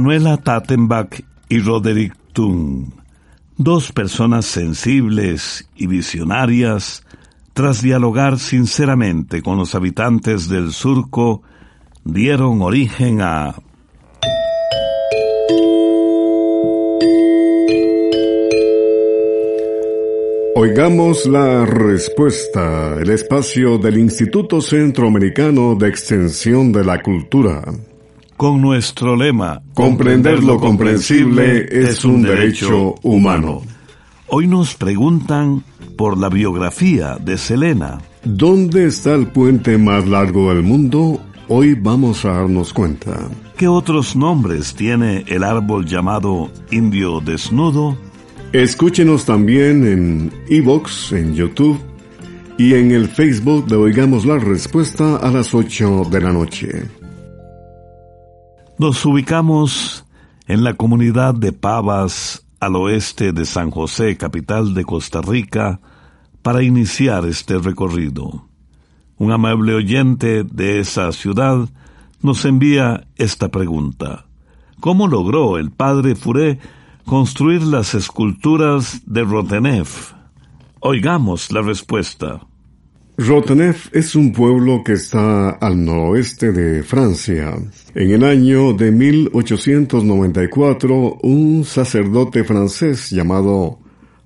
Manuela 0.00 0.38
Tattenbach 0.38 1.22
y 1.50 1.58
Roderick 1.58 2.16
Thun, 2.32 2.94
dos 3.58 3.92
personas 3.92 4.46
sensibles 4.46 5.68
y 5.76 5.88
visionarias, 5.88 7.04
tras 7.52 7.82
dialogar 7.82 8.38
sinceramente 8.38 9.42
con 9.42 9.58
los 9.58 9.74
habitantes 9.74 10.48
del 10.48 10.72
surco, 10.72 11.42
dieron 12.02 12.62
origen 12.62 13.20
a 13.20 13.56
Oigamos 20.54 21.26
la 21.26 21.66
respuesta, 21.66 22.96
el 22.98 23.10
espacio 23.10 23.76
del 23.76 23.98
Instituto 23.98 24.62
Centroamericano 24.62 25.74
de 25.74 25.90
Extensión 25.90 26.72
de 26.72 26.84
la 26.86 27.02
Cultura. 27.02 27.62
Con 28.40 28.62
nuestro 28.62 29.16
lema, 29.16 29.60
comprender 29.74 30.42
lo 30.42 30.58
comprensible 30.58 31.68
es 31.70 32.06
un 32.06 32.22
derecho 32.22 32.94
humano. 33.02 33.60
Hoy 34.28 34.46
nos 34.46 34.76
preguntan 34.76 35.62
por 35.98 36.16
la 36.16 36.30
biografía 36.30 37.18
de 37.20 37.36
Selena. 37.36 37.98
¿Dónde 38.24 38.86
está 38.86 39.14
el 39.14 39.26
puente 39.26 39.76
más 39.76 40.08
largo 40.08 40.48
del 40.48 40.62
mundo? 40.62 41.20
Hoy 41.48 41.74
vamos 41.74 42.24
a 42.24 42.32
darnos 42.32 42.72
cuenta. 42.72 43.28
¿Qué 43.58 43.68
otros 43.68 44.16
nombres 44.16 44.74
tiene 44.74 45.22
el 45.26 45.44
árbol 45.44 45.84
llamado 45.84 46.50
indio 46.70 47.20
desnudo? 47.20 47.98
Escúchenos 48.54 49.26
también 49.26 49.86
en 49.86 50.32
Evox, 50.48 51.12
en 51.12 51.34
YouTube 51.34 51.78
y 52.56 52.72
en 52.72 52.90
el 52.92 53.06
Facebook 53.06 53.66
de 53.66 53.76
Oigamos 53.76 54.24
la 54.24 54.38
Respuesta 54.38 55.16
a 55.16 55.30
las 55.30 55.52
8 55.52 56.06
de 56.10 56.20
la 56.22 56.32
noche. 56.32 56.99
Nos 58.80 59.04
ubicamos 59.04 60.06
en 60.46 60.64
la 60.64 60.72
comunidad 60.72 61.34
de 61.34 61.52
Pavas, 61.52 62.46
al 62.60 62.76
oeste 62.76 63.34
de 63.34 63.44
San 63.44 63.70
José, 63.70 64.16
capital 64.16 64.72
de 64.72 64.86
Costa 64.86 65.20
Rica, 65.20 65.82
para 66.40 66.62
iniciar 66.62 67.26
este 67.26 67.58
recorrido. 67.58 68.48
Un 69.18 69.32
amable 69.32 69.74
oyente 69.74 70.44
de 70.44 70.80
esa 70.80 71.12
ciudad 71.12 71.68
nos 72.22 72.46
envía 72.46 73.06
esta 73.16 73.50
pregunta. 73.50 74.24
¿Cómo 74.80 75.08
logró 75.08 75.58
el 75.58 75.70
padre 75.70 76.14
Furé 76.14 76.58
construir 77.04 77.60
las 77.60 77.92
esculturas 77.92 79.02
de 79.04 79.24
Rotenef? 79.24 80.14
Oigamos 80.80 81.52
la 81.52 81.60
respuesta. 81.60 82.40
Rotenef 83.22 83.94
es 83.94 84.14
un 84.14 84.32
pueblo 84.32 84.82
que 84.82 84.94
está 84.94 85.50
al 85.50 85.84
noroeste 85.84 86.52
de 86.52 86.82
Francia. 86.82 87.54
En 87.94 88.12
el 88.12 88.24
año 88.24 88.72
de 88.72 88.90
1894, 88.90 91.18
un 91.22 91.62
sacerdote 91.66 92.44
francés 92.44 93.10
llamado 93.10 93.78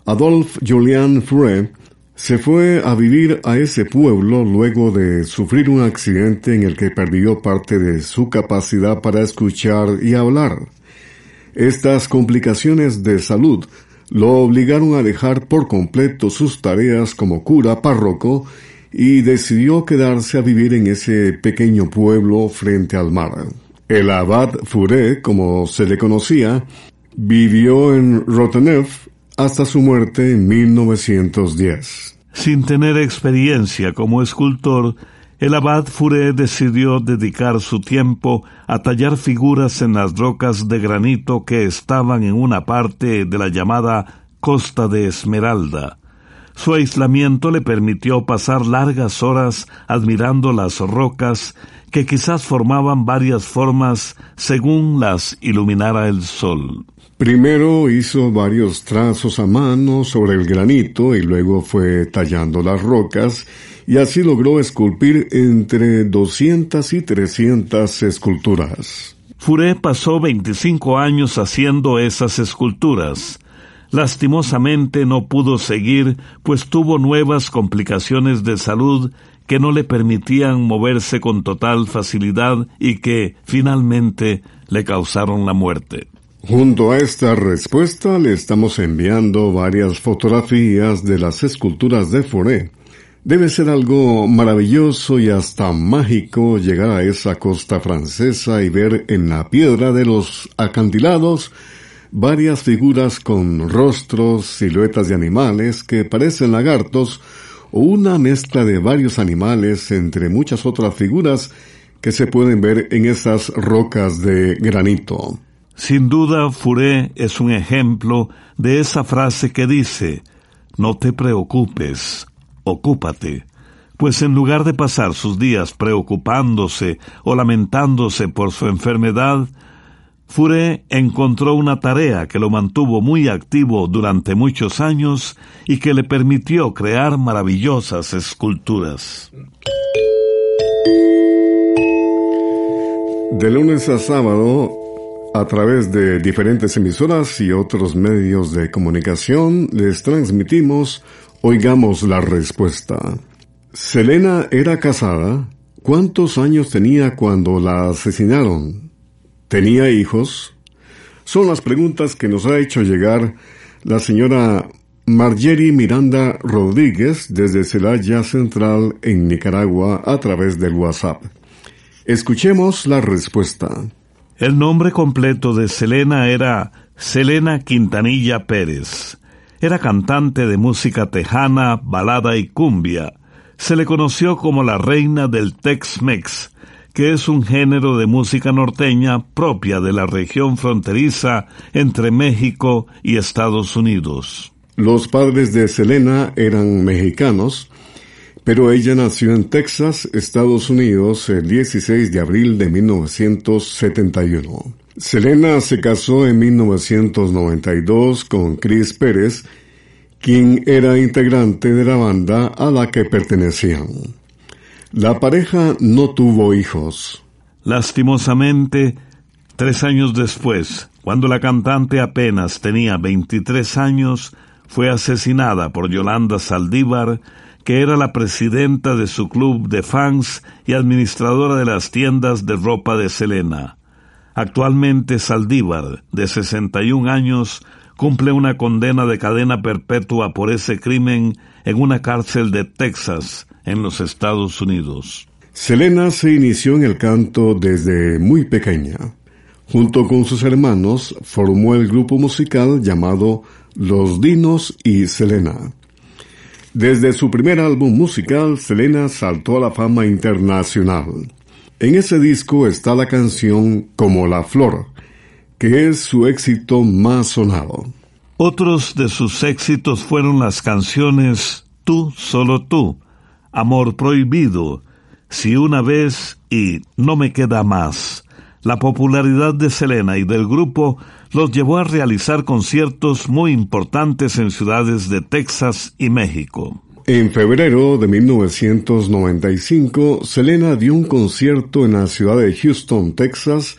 Adolphe 0.06 0.60
Julien 0.64 1.22
Fouret 1.22 1.72
se 2.14 2.38
fue 2.38 2.82
a 2.84 2.94
vivir 2.94 3.40
a 3.42 3.58
ese 3.58 3.84
pueblo 3.84 4.44
luego 4.44 4.92
de 4.92 5.24
sufrir 5.24 5.70
un 5.70 5.80
accidente 5.80 6.54
en 6.54 6.62
el 6.62 6.76
que 6.76 6.92
perdió 6.92 7.42
parte 7.42 7.80
de 7.80 8.00
su 8.00 8.30
capacidad 8.30 9.00
para 9.00 9.22
escuchar 9.22 10.04
y 10.04 10.14
hablar. 10.14 10.68
Estas 11.56 12.06
complicaciones 12.06 13.02
de 13.02 13.18
salud 13.18 13.66
lo 14.10 14.34
obligaron 14.34 14.94
a 14.94 15.02
dejar 15.02 15.48
por 15.48 15.66
completo 15.66 16.30
sus 16.30 16.62
tareas 16.62 17.16
como 17.16 17.42
cura 17.42 17.82
párroco 17.82 18.46
y 18.96 19.22
decidió 19.22 19.84
quedarse 19.84 20.38
a 20.38 20.40
vivir 20.40 20.72
en 20.72 20.86
ese 20.86 21.32
pequeño 21.32 21.90
pueblo 21.90 22.48
frente 22.48 22.96
al 22.96 23.10
mar. 23.10 23.32
El 23.88 24.08
abad 24.08 24.54
Furé, 24.62 25.20
como 25.20 25.66
se 25.66 25.84
le 25.84 25.98
conocía, 25.98 26.64
vivió 27.16 27.92
en 27.92 28.24
Rotenef 28.24 29.08
hasta 29.36 29.64
su 29.64 29.80
muerte 29.80 30.30
en 30.30 30.46
1910. 30.46 32.18
Sin 32.32 32.64
tener 32.64 32.96
experiencia 32.96 33.92
como 33.92 34.22
escultor, 34.22 34.94
el 35.40 35.54
abad 35.54 35.86
Furé 35.86 36.32
decidió 36.32 37.00
dedicar 37.00 37.60
su 37.60 37.80
tiempo 37.80 38.44
a 38.68 38.78
tallar 38.82 39.16
figuras 39.16 39.82
en 39.82 39.94
las 39.94 40.16
rocas 40.16 40.68
de 40.68 40.78
granito 40.78 41.44
que 41.44 41.64
estaban 41.64 42.22
en 42.22 42.34
una 42.34 42.64
parte 42.64 43.24
de 43.24 43.38
la 43.38 43.48
llamada 43.48 44.26
Costa 44.38 44.86
de 44.86 45.08
Esmeralda. 45.08 45.98
Su 46.54 46.74
aislamiento 46.74 47.50
le 47.50 47.60
permitió 47.60 48.24
pasar 48.26 48.64
largas 48.64 49.22
horas 49.22 49.66
admirando 49.86 50.52
las 50.52 50.78
rocas 50.80 51.54
que 51.90 52.06
quizás 52.06 52.44
formaban 52.44 53.04
varias 53.04 53.44
formas 53.44 54.16
según 54.36 54.98
las 55.00 55.36
iluminara 55.40 56.08
el 56.08 56.22
sol. 56.22 56.84
Primero 57.18 57.88
hizo 57.88 58.32
varios 58.32 58.84
trazos 58.84 59.38
a 59.38 59.46
mano 59.46 60.02
sobre 60.02 60.34
el 60.34 60.44
granito 60.44 61.14
y 61.14 61.22
luego 61.22 61.62
fue 61.62 62.06
tallando 62.06 62.62
las 62.62 62.82
rocas 62.82 63.46
y 63.86 63.98
así 63.98 64.22
logró 64.22 64.58
esculpir 64.58 65.28
entre 65.30 66.04
200 66.04 66.92
y 66.92 67.02
300 67.02 68.02
esculturas. 68.02 69.16
Furé 69.38 69.74
pasó 69.74 70.20
25 70.20 70.98
años 70.98 71.38
haciendo 71.38 71.98
esas 71.98 72.38
esculturas. 72.38 73.38
Lastimosamente 73.94 75.06
no 75.06 75.28
pudo 75.28 75.56
seguir, 75.56 76.16
pues 76.42 76.66
tuvo 76.66 76.98
nuevas 76.98 77.48
complicaciones 77.48 78.42
de 78.42 78.56
salud 78.56 79.12
que 79.46 79.60
no 79.60 79.70
le 79.70 79.84
permitían 79.84 80.62
moverse 80.62 81.20
con 81.20 81.44
total 81.44 81.86
facilidad 81.86 82.66
y 82.80 82.98
que, 82.98 83.36
finalmente, 83.44 84.42
le 84.66 84.82
causaron 84.82 85.46
la 85.46 85.52
muerte. 85.52 86.08
Junto 86.48 86.90
a 86.90 86.98
esta 86.98 87.36
respuesta 87.36 88.18
le 88.18 88.32
estamos 88.32 88.80
enviando 88.80 89.52
varias 89.52 90.00
fotografías 90.00 91.04
de 91.04 91.20
las 91.20 91.44
esculturas 91.44 92.10
de 92.10 92.24
Foré. 92.24 92.72
Debe 93.22 93.48
ser 93.48 93.68
algo 93.68 94.26
maravilloso 94.26 95.20
y 95.20 95.28
hasta 95.28 95.70
mágico 95.70 96.58
llegar 96.58 96.90
a 96.90 97.04
esa 97.04 97.36
costa 97.36 97.78
francesa 97.78 98.60
y 98.60 98.70
ver 98.70 99.04
en 99.06 99.28
la 99.28 99.48
piedra 99.50 99.92
de 99.92 100.04
los 100.04 100.48
acantilados 100.56 101.52
varias 102.16 102.62
figuras 102.62 103.18
con 103.18 103.68
rostros, 103.68 104.46
siluetas 104.46 105.08
de 105.08 105.16
animales 105.16 105.82
que 105.82 106.04
parecen 106.04 106.52
lagartos 106.52 107.20
o 107.72 107.80
una 107.80 108.20
mezcla 108.20 108.64
de 108.64 108.78
varios 108.78 109.18
animales 109.18 109.90
entre 109.90 110.28
muchas 110.28 110.64
otras 110.64 110.94
figuras 110.94 111.52
que 112.00 112.12
se 112.12 112.28
pueden 112.28 112.60
ver 112.60 112.86
en 112.92 113.06
esas 113.06 113.48
rocas 113.48 114.22
de 114.22 114.54
granito. 114.54 115.40
Sin 115.74 116.08
duda, 116.08 116.52
Furé 116.52 117.10
es 117.16 117.40
un 117.40 117.50
ejemplo 117.50 118.28
de 118.56 118.78
esa 118.78 119.02
frase 119.02 119.52
que 119.52 119.66
dice, 119.66 120.22
no 120.76 120.96
te 120.96 121.12
preocupes, 121.12 122.28
ocúpate, 122.62 123.44
pues 123.96 124.22
en 124.22 124.36
lugar 124.36 124.62
de 124.62 124.72
pasar 124.74 125.14
sus 125.14 125.36
días 125.36 125.72
preocupándose 125.72 127.00
o 127.24 127.34
lamentándose 127.34 128.28
por 128.28 128.52
su 128.52 128.68
enfermedad, 128.68 129.48
Furé 130.34 130.84
encontró 130.88 131.54
una 131.54 131.78
tarea 131.78 132.26
que 132.26 132.40
lo 132.40 132.50
mantuvo 132.50 133.00
muy 133.00 133.28
activo 133.28 133.86
durante 133.86 134.34
muchos 134.34 134.80
años 134.80 135.38
y 135.64 135.78
que 135.78 135.94
le 135.94 136.02
permitió 136.02 136.74
crear 136.74 137.18
maravillosas 137.18 138.14
esculturas. 138.14 139.30
De 143.30 143.48
lunes 143.48 143.88
a 143.88 143.96
sábado, 143.96 144.72
a 145.34 145.46
través 145.46 145.92
de 145.92 146.18
diferentes 146.18 146.76
emisoras 146.76 147.40
y 147.40 147.52
otros 147.52 147.94
medios 147.94 148.50
de 148.50 148.72
comunicación, 148.72 149.68
les 149.70 150.02
transmitimos 150.02 151.04
Oigamos 151.42 152.02
la 152.02 152.20
respuesta. 152.20 152.98
Selena 153.72 154.48
era 154.50 154.80
casada. 154.80 155.48
¿Cuántos 155.84 156.38
años 156.38 156.70
tenía 156.70 157.14
cuando 157.14 157.60
la 157.60 157.90
asesinaron? 157.90 158.93
¿Tenía 159.48 159.90
hijos? 159.90 160.54
Son 161.24 161.46
las 161.46 161.60
preguntas 161.60 162.16
que 162.16 162.28
nos 162.28 162.46
ha 162.46 162.58
hecho 162.58 162.82
llegar 162.82 163.34
la 163.82 163.98
señora 163.98 164.68
Margery 165.06 165.70
Miranda 165.72 166.38
Rodríguez 166.42 167.26
desde 167.28 167.64
Celaya 167.64 168.22
Central 168.22 168.96
en 169.02 169.28
Nicaragua 169.28 170.02
a 170.04 170.18
través 170.18 170.58
del 170.58 170.72
WhatsApp. 170.72 171.22
Escuchemos 172.06 172.86
la 172.86 173.00
respuesta. 173.00 173.68
El 174.36 174.58
nombre 174.58 174.92
completo 174.92 175.54
de 175.54 175.68
Selena 175.68 176.28
era 176.28 176.72
Selena 176.96 177.60
Quintanilla 177.60 178.46
Pérez. 178.46 179.18
Era 179.60 179.78
cantante 179.78 180.46
de 180.46 180.56
música 180.56 181.10
tejana, 181.10 181.76
balada 181.82 182.36
y 182.36 182.48
cumbia. 182.48 183.14
Se 183.56 183.76
le 183.76 183.84
conoció 183.84 184.36
como 184.36 184.62
la 184.62 184.78
reina 184.78 185.28
del 185.28 185.54
Tex-Mex, 185.54 186.53
que 186.94 187.12
es 187.12 187.28
un 187.28 187.42
género 187.42 187.98
de 187.98 188.06
música 188.06 188.52
norteña 188.52 189.26
propia 189.34 189.80
de 189.80 189.92
la 189.92 190.06
región 190.06 190.56
fronteriza 190.56 191.48
entre 191.72 192.12
México 192.12 192.86
y 193.02 193.16
Estados 193.16 193.74
Unidos. 193.76 194.52
Los 194.76 195.08
padres 195.08 195.52
de 195.52 195.66
Selena 195.66 196.32
eran 196.36 196.84
mexicanos, 196.84 197.68
pero 198.44 198.70
ella 198.70 198.94
nació 198.94 199.34
en 199.34 199.42
Texas, 199.44 200.08
Estados 200.12 200.68
Unidos, 200.70 201.28
el 201.30 201.48
16 201.48 202.12
de 202.12 202.20
abril 202.20 202.58
de 202.58 202.68
1971. 202.68 204.72
Selena 204.96 205.60
se 205.60 205.80
casó 205.80 206.28
en 206.28 206.38
1992 206.38 208.24
con 208.24 208.54
Chris 208.56 208.94
Pérez, 208.94 209.44
quien 210.20 210.62
era 210.66 210.96
integrante 210.96 211.74
de 211.74 211.84
la 211.84 211.96
banda 211.96 212.46
a 212.46 212.70
la 212.70 212.88
que 212.92 213.04
pertenecían. 213.04 213.88
La 214.96 215.18
pareja 215.18 215.74
no 215.80 216.10
tuvo 216.10 216.54
hijos. 216.54 217.24
Lastimosamente, 217.64 218.96
tres 219.56 219.82
años 219.82 220.14
después, 220.14 220.88
cuando 221.02 221.26
la 221.26 221.40
cantante 221.40 221.98
apenas 221.98 222.60
tenía 222.60 222.96
23 222.96 223.76
años, 223.76 224.36
fue 224.68 224.88
asesinada 224.88 225.70
por 225.70 225.90
Yolanda 225.90 226.38
Saldívar, 226.38 227.20
que 227.64 227.80
era 227.80 227.96
la 227.96 228.12
presidenta 228.12 228.94
de 228.94 229.08
su 229.08 229.28
club 229.28 229.68
de 229.68 229.82
fans 229.82 230.44
y 230.64 230.74
administradora 230.74 231.56
de 231.56 231.64
las 231.64 231.90
tiendas 231.90 232.46
de 232.46 232.54
ropa 232.54 232.96
de 232.96 233.08
Selena. 233.08 233.78
Actualmente 234.36 235.18
Saldívar, 235.18 236.04
de 236.12 236.28
61 236.28 237.10
años, 237.10 237.66
cumple 237.96 238.30
una 238.30 238.56
condena 238.56 239.06
de 239.06 239.18
cadena 239.18 239.60
perpetua 239.60 240.32
por 240.34 240.52
ese 240.52 240.78
crimen 240.78 241.32
en 241.64 241.82
una 241.82 242.00
cárcel 242.00 242.52
de 242.52 242.62
Texas, 242.62 243.48
en 243.64 243.82
los 243.82 244.00
Estados 244.00 244.60
Unidos. 244.60 245.28
Selena 245.52 246.10
se 246.10 246.32
inició 246.32 246.76
en 246.76 246.84
el 246.84 246.98
canto 246.98 247.54
desde 247.54 248.18
muy 248.18 248.44
pequeña. 248.44 248.96
Junto 249.70 250.06
con 250.06 250.24
sus 250.24 250.42
hermanos 250.42 251.14
formó 251.22 251.74
el 251.74 251.88
grupo 251.88 252.18
musical 252.18 252.82
llamado 252.82 253.42
Los 253.74 254.20
Dinos 254.20 254.76
y 254.84 255.06
Selena. 255.06 255.72
Desde 256.74 257.12
su 257.12 257.30
primer 257.30 257.60
álbum 257.60 257.96
musical, 257.96 258.58
Selena 258.58 259.08
saltó 259.08 259.58
a 259.58 259.60
la 259.60 259.70
fama 259.70 260.06
internacional. 260.06 261.32
En 261.78 261.94
ese 261.94 262.18
disco 262.18 262.66
está 262.66 262.94
la 262.94 263.06
canción 263.06 263.88
Como 263.94 264.26
la 264.26 264.42
Flor, 264.42 264.86
que 265.56 265.88
es 265.88 266.00
su 266.00 266.26
éxito 266.26 266.82
más 266.82 267.28
sonado. 267.28 267.84
Otros 268.36 268.94
de 268.96 269.08
sus 269.08 269.42
éxitos 269.44 270.02
fueron 270.02 270.40
las 270.40 270.60
canciones 270.60 271.64
Tú, 271.84 272.14
solo 272.16 272.62
tú, 272.62 272.98
Amor 273.54 273.96
Prohibido, 273.96 274.82
Si 275.30 275.56
una 275.56 275.80
vez 275.80 276.38
y 276.50 276.82
No 276.96 277.16
me 277.16 277.32
queda 277.32 277.62
más. 277.62 278.24
La 278.62 278.78
popularidad 278.78 279.54
de 279.54 279.70
Selena 279.70 280.18
y 280.18 280.24
del 280.24 280.48
grupo 280.48 280.98
los 281.32 281.52
llevó 281.52 281.78
a 281.78 281.84
realizar 281.84 282.44
conciertos 282.44 283.28
muy 283.28 283.52
importantes 283.52 284.38
en 284.38 284.50
ciudades 284.50 285.08
de 285.08 285.20
Texas 285.20 285.94
y 285.98 286.10
México. 286.10 286.82
En 287.06 287.30
febrero 287.30 287.98
de 287.98 288.08
1995, 288.08 290.24
Selena 290.24 290.74
dio 290.76 290.94
un 290.94 291.04
concierto 291.04 291.84
en 291.84 291.92
la 291.92 292.06
ciudad 292.06 292.38
de 292.38 292.54
Houston, 292.54 293.14
Texas, 293.14 293.76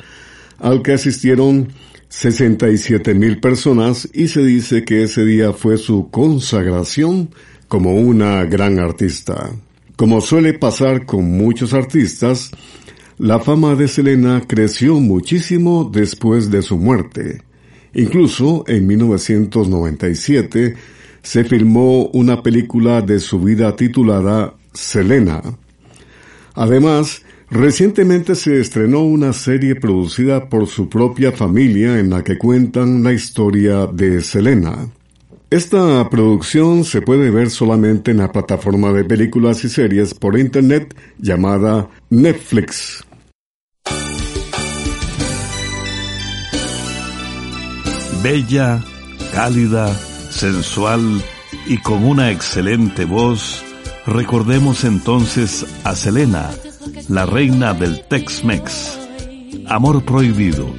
al 0.59 0.83
que 0.83 0.93
asistieron 0.93 1.69
67 2.09 3.15
mil 3.15 3.39
personas 3.39 4.07
y 4.13 4.27
se 4.27 4.45
dice 4.45 4.85
que 4.85 5.01
ese 5.03 5.25
día 5.25 5.51
fue 5.51 5.77
su 5.77 6.11
consagración 6.11 7.31
como 7.67 7.95
una 7.95 8.45
gran 8.45 8.77
artista. 8.79 9.51
Como 9.95 10.19
suele 10.19 10.53
pasar 10.53 11.05
con 11.05 11.23
muchos 11.37 11.73
artistas, 11.73 12.51
la 13.17 13.39
fama 13.39 13.75
de 13.75 13.87
Selena 13.87 14.43
creció 14.45 14.99
muchísimo 14.99 15.89
después 15.91 16.51
de 16.51 16.61
su 16.61 16.77
muerte. 16.77 17.41
Incluso 17.93 18.65
en 18.67 18.87
1997 18.87 20.75
se 21.21 21.43
filmó 21.45 22.07
una 22.07 22.43
película 22.43 23.01
de 23.01 23.19
su 23.19 23.39
vida 23.39 23.73
titulada 23.77 24.53
Selena. 24.73 25.41
Además, 26.55 27.23
recientemente 27.49 28.35
se 28.35 28.59
estrenó 28.59 28.99
una 29.05 29.31
serie 29.31 29.75
producida 29.75 30.49
por 30.49 30.67
su 30.67 30.89
propia 30.89 31.31
familia 31.31 31.99
en 31.99 32.09
la 32.09 32.21
que 32.21 32.37
cuentan 32.37 33.01
la 33.01 33.13
historia 33.13 33.87
de 33.87 34.21
Selena. 34.21 34.89
Esta 35.51 36.09
producción 36.09 36.83
se 36.83 37.01
puede 37.01 37.29
ver 37.29 37.51
solamente 37.51 38.11
en 38.11 38.17
la 38.17 38.31
plataforma 38.31 38.91
de 38.91 39.03
películas 39.03 39.63
y 39.63 39.69
series 39.69 40.13
por 40.15 40.39
Internet 40.39 40.95
llamada 41.19 41.87
Netflix. 42.09 43.05
Bella, 48.23 48.83
cálida, 49.33 49.93
sensual 50.31 51.21
y 51.67 51.77
con 51.77 52.03
una 52.03 52.31
excelente 52.31 53.05
voz, 53.05 53.63
recordemos 54.07 54.83
entonces 54.83 55.63
a 55.83 55.95
Selena, 55.95 56.49
la 57.07 57.27
reina 57.27 57.75
del 57.75 58.03
Tex-Mex. 58.07 58.97
Amor 59.67 60.03
prohibido. 60.03 60.73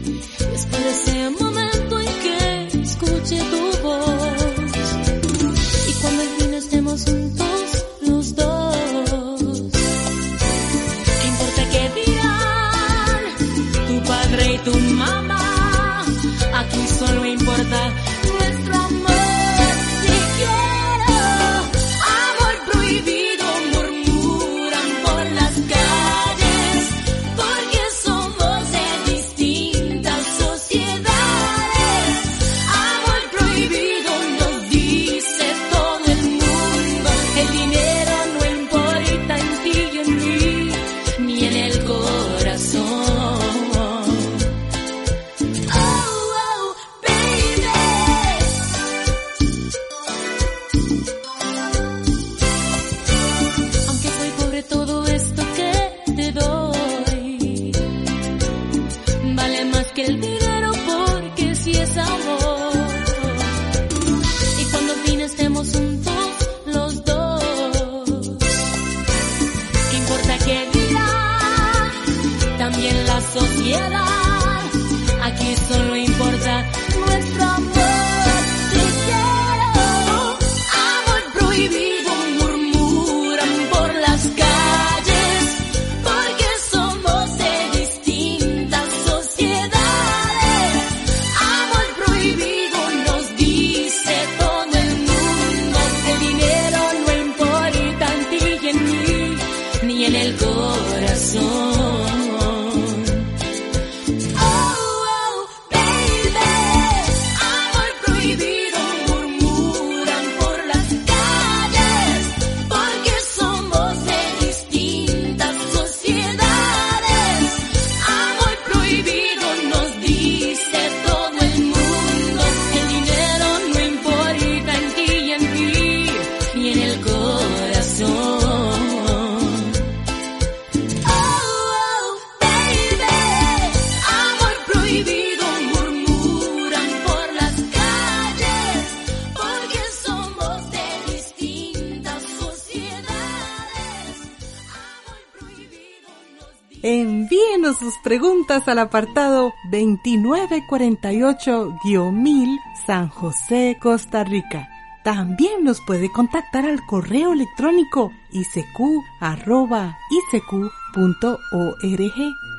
Sus 147.75 147.99
preguntas 147.99 148.66
al 148.68 148.78
apartado 148.78 149.52
2948-1000 149.70 152.58
San 152.87 153.08
José, 153.08 153.76
Costa 153.80 154.23
Rica. 154.25 154.68
También 155.04 155.64
nos 155.64 155.80
puede 155.80 156.11
contactar 156.11 156.66
al 156.66 156.85
correo 156.85 157.32
electrónico 157.32 158.12
isq.org 158.32 158.96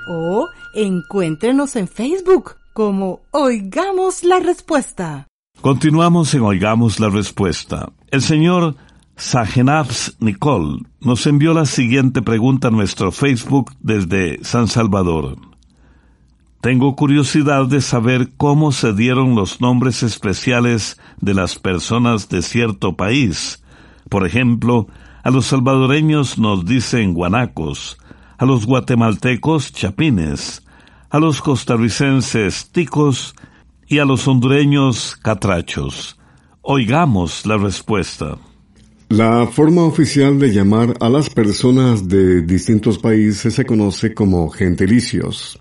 o 0.10 0.50
encuéntrenos 0.74 1.76
en 1.76 1.88
Facebook 1.88 2.56
como 2.74 3.22
Oigamos 3.32 4.24
la 4.24 4.40
Respuesta. 4.40 5.28
Continuamos 5.62 6.34
en 6.34 6.42
Oigamos 6.44 7.00
la 7.00 7.10
Respuesta. 7.10 7.92
El 8.12 8.22
señor 8.22 8.76
Sagenabs 9.20 10.16
Nicole 10.20 10.84
nos 11.02 11.26
envió 11.26 11.56
la 11.56 11.66
siguiente 11.66 12.22
pregunta 12.22 12.68
a 12.68 12.72
nuestro 12.72 13.12
Facebook 13.12 13.72
desde 13.80 14.44
San 14.44 14.68
Salvador. 14.68 15.38
Tengo 16.62 16.96
curiosidad 16.96 17.66
de 17.66 17.82
saber 17.82 18.30
cómo 18.38 18.72
se 18.72 18.94
dieron 18.94 19.34
los 19.34 19.60
nombres 19.60 20.04
especiales 20.04 21.00
de 21.20 21.34
las 21.34 21.58
personas 21.58 22.30
de 22.30 22.44
cierto 22.44 22.96
país. 22.96 23.64
Por 24.08 24.24
ejemplo, 24.24 24.88
a 25.24 25.32
los 25.32 25.48
salvadoreños 25.48 26.38
nos 26.38 26.64
dicen 26.64 27.16
guanacos, 27.16 27.98
a 28.38 28.46
los 28.46 28.68
guatemaltecos 28.68 29.74
chapines, 29.74 30.64
a 31.10 31.18
los 31.18 31.42
costarricenses 31.42 32.72
ticos 32.72 33.34
y 33.88 33.98
a 33.98 34.06
los 34.06 34.28
hondureños 34.28 35.16
catrachos. 35.16 36.20
Oigamos 36.62 37.48
la 37.48 37.58
respuesta. 37.58 38.38
La 39.10 39.48
forma 39.48 39.84
oficial 39.84 40.38
de 40.38 40.50
llamar 40.50 40.94
a 41.00 41.08
las 41.08 41.30
personas 41.30 42.10
de 42.10 42.42
distintos 42.42 42.98
países 42.98 43.54
se 43.54 43.66
conoce 43.66 44.14
como 44.14 44.50
gentilicios. 44.50 45.58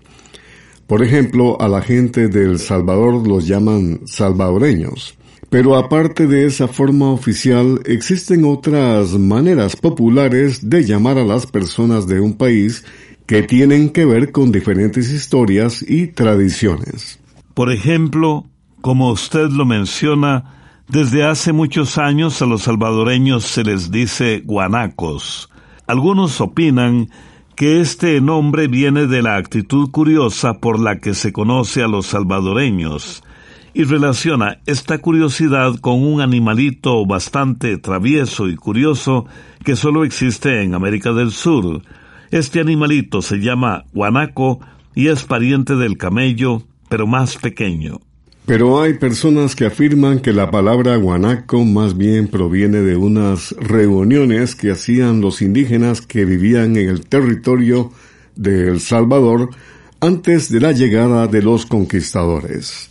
Por 0.85 1.01
ejemplo, 1.01 1.59
a 1.61 1.69
la 1.69 1.81
gente 1.81 2.27
del 2.27 2.59
Salvador 2.59 3.25
los 3.25 3.47
llaman 3.47 4.01
salvadoreños. 4.05 5.17
Pero 5.49 5.77
aparte 5.77 6.27
de 6.27 6.45
esa 6.45 6.67
forma 6.67 7.09
oficial, 7.09 7.79
existen 7.85 8.43
otras 8.43 9.11
maneras 9.13 9.77
populares 9.77 10.69
de 10.69 10.83
llamar 10.83 11.17
a 11.17 11.23
las 11.23 11.45
personas 11.45 12.05
de 12.05 12.19
un 12.19 12.33
país 12.33 12.83
que 13.25 13.43
tienen 13.43 13.91
que 13.91 14.03
ver 14.03 14.33
con 14.33 14.51
diferentes 14.51 15.09
historias 15.09 15.85
y 15.87 16.07
tradiciones. 16.07 17.17
Por 17.53 17.71
ejemplo, 17.71 18.45
como 18.81 19.09
usted 19.09 19.47
lo 19.47 19.65
menciona, 19.65 20.56
desde 20.87 21.25
hace 21.25 21.51
muchos 21.51 21.97
años 21.97 22.41
a 22.41 22.45
los 22.45 22.63
salvadoreños 22.63 23.43
se 23.43 23.63
les 23.63 23.91
dice 23.91 24.41
guanacos. 24.45 25.49
Algunos 25.85 26.39
opinan 26.41 27.09
que 27.55 27.81
este 27.81 28.21
nombre 28.21 28.67
viene 28.67 29.07
de 29.07 29.21
la 29.21 29.35
actitud 29.35 29.89
curiosa 29.91 30.59
por 30.59 30.79
la 30.79 30.99
que 30.99 31.13
se 31.13 31.33
conoce 31.33 31.83
a 31.83 31.87
los 31.87 32.05
salvadoreños 32.05 33.23
y 33.73 33.83
relaciona 33.83 34.59
esta 34.65 34.97
curiosidad 34.97 35.75
con 35.79 36.03
un 36.03 36.21
animalito 36.21 37.05
bastante 37.05 37.77
travieso 37.77 38.47
y 38.47 38.55
curioso 38.55 39.25
que 39.63 39.75
solo 39.75 40.03
existe 40.03 40.63
en 40.63 40.73
América 40.73 41.13
del 41.13 41.31
Sur. 41.31 41.81
Este 42.31 42.59
animalito 42.59 43.21
se 43.21 43.37
llama 43.37 43.85
guanaco 43.93 44.59
y 44.95 45.09
es 45.09 45.25
pariente 45.25 45.75
del 45.75 45.97
camello, 45.97 46.63
pero 46.89 47.07
más 47.07 47.37
pequeño. 47.37 47.99
Pero 48.47 48.81
hay 48.81 48.93
personas 48.93 49.57
que 49.57 49.65
afirman 49.65 50.21
que 50.21 50.31
la 50.31 50.49
palabra 50.49 50.95
guanaco 50.95 51.65
más 51.65 51.97
bien 51.97 52.29
proviene 52.29 52.77
de 52.77 52.95
unas 52.95 53.51
reuniones 53.59 54.55
que 54.55 54.71
hacían 54.71 55.19
los 55.19 55.41
indígenas 55.41 55.99
que 55.99 56.23
vivían 56.23 56.77
en 56.77 56.87
el 56.87 57.05
territorio 57.05 57.91
de 58.37 58.69
El 58.69 58.79
Salvador 58.79 59.49
antes 59.99 60.49
de 60.49 60.61
la 60.61 60.71
llegada 60.71 61.27
de 61.27 61.41
los 61.41 61.65
conquistadores. 61.65 62.89